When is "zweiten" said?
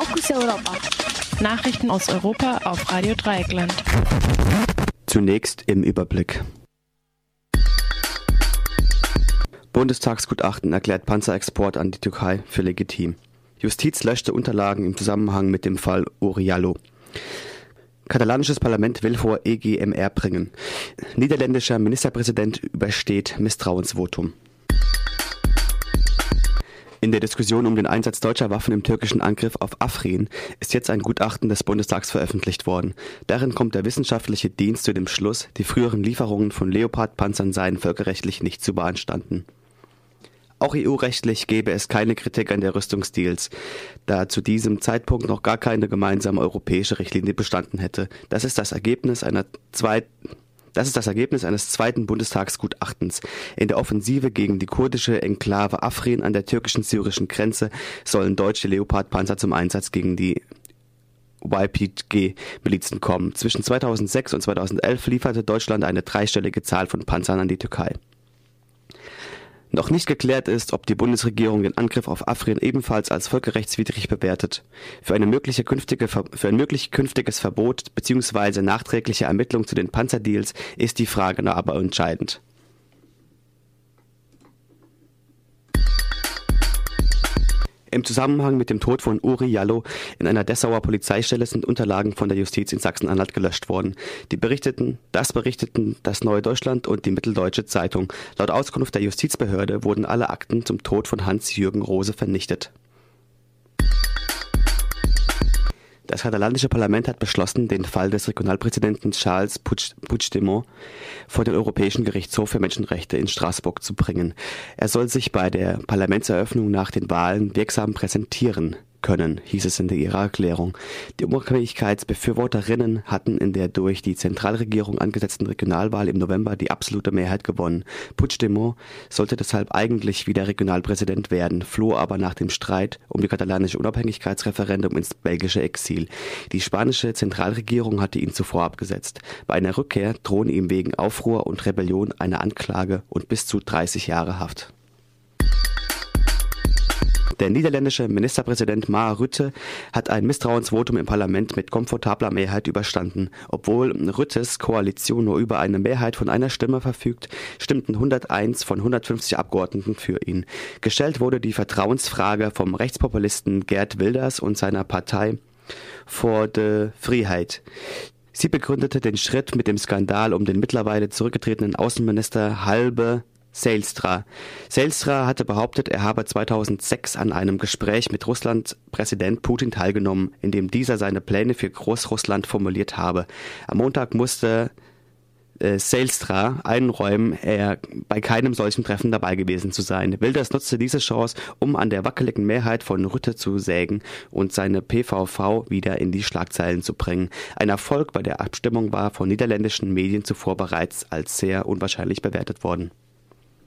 49.70-50.30, 51.70-52.06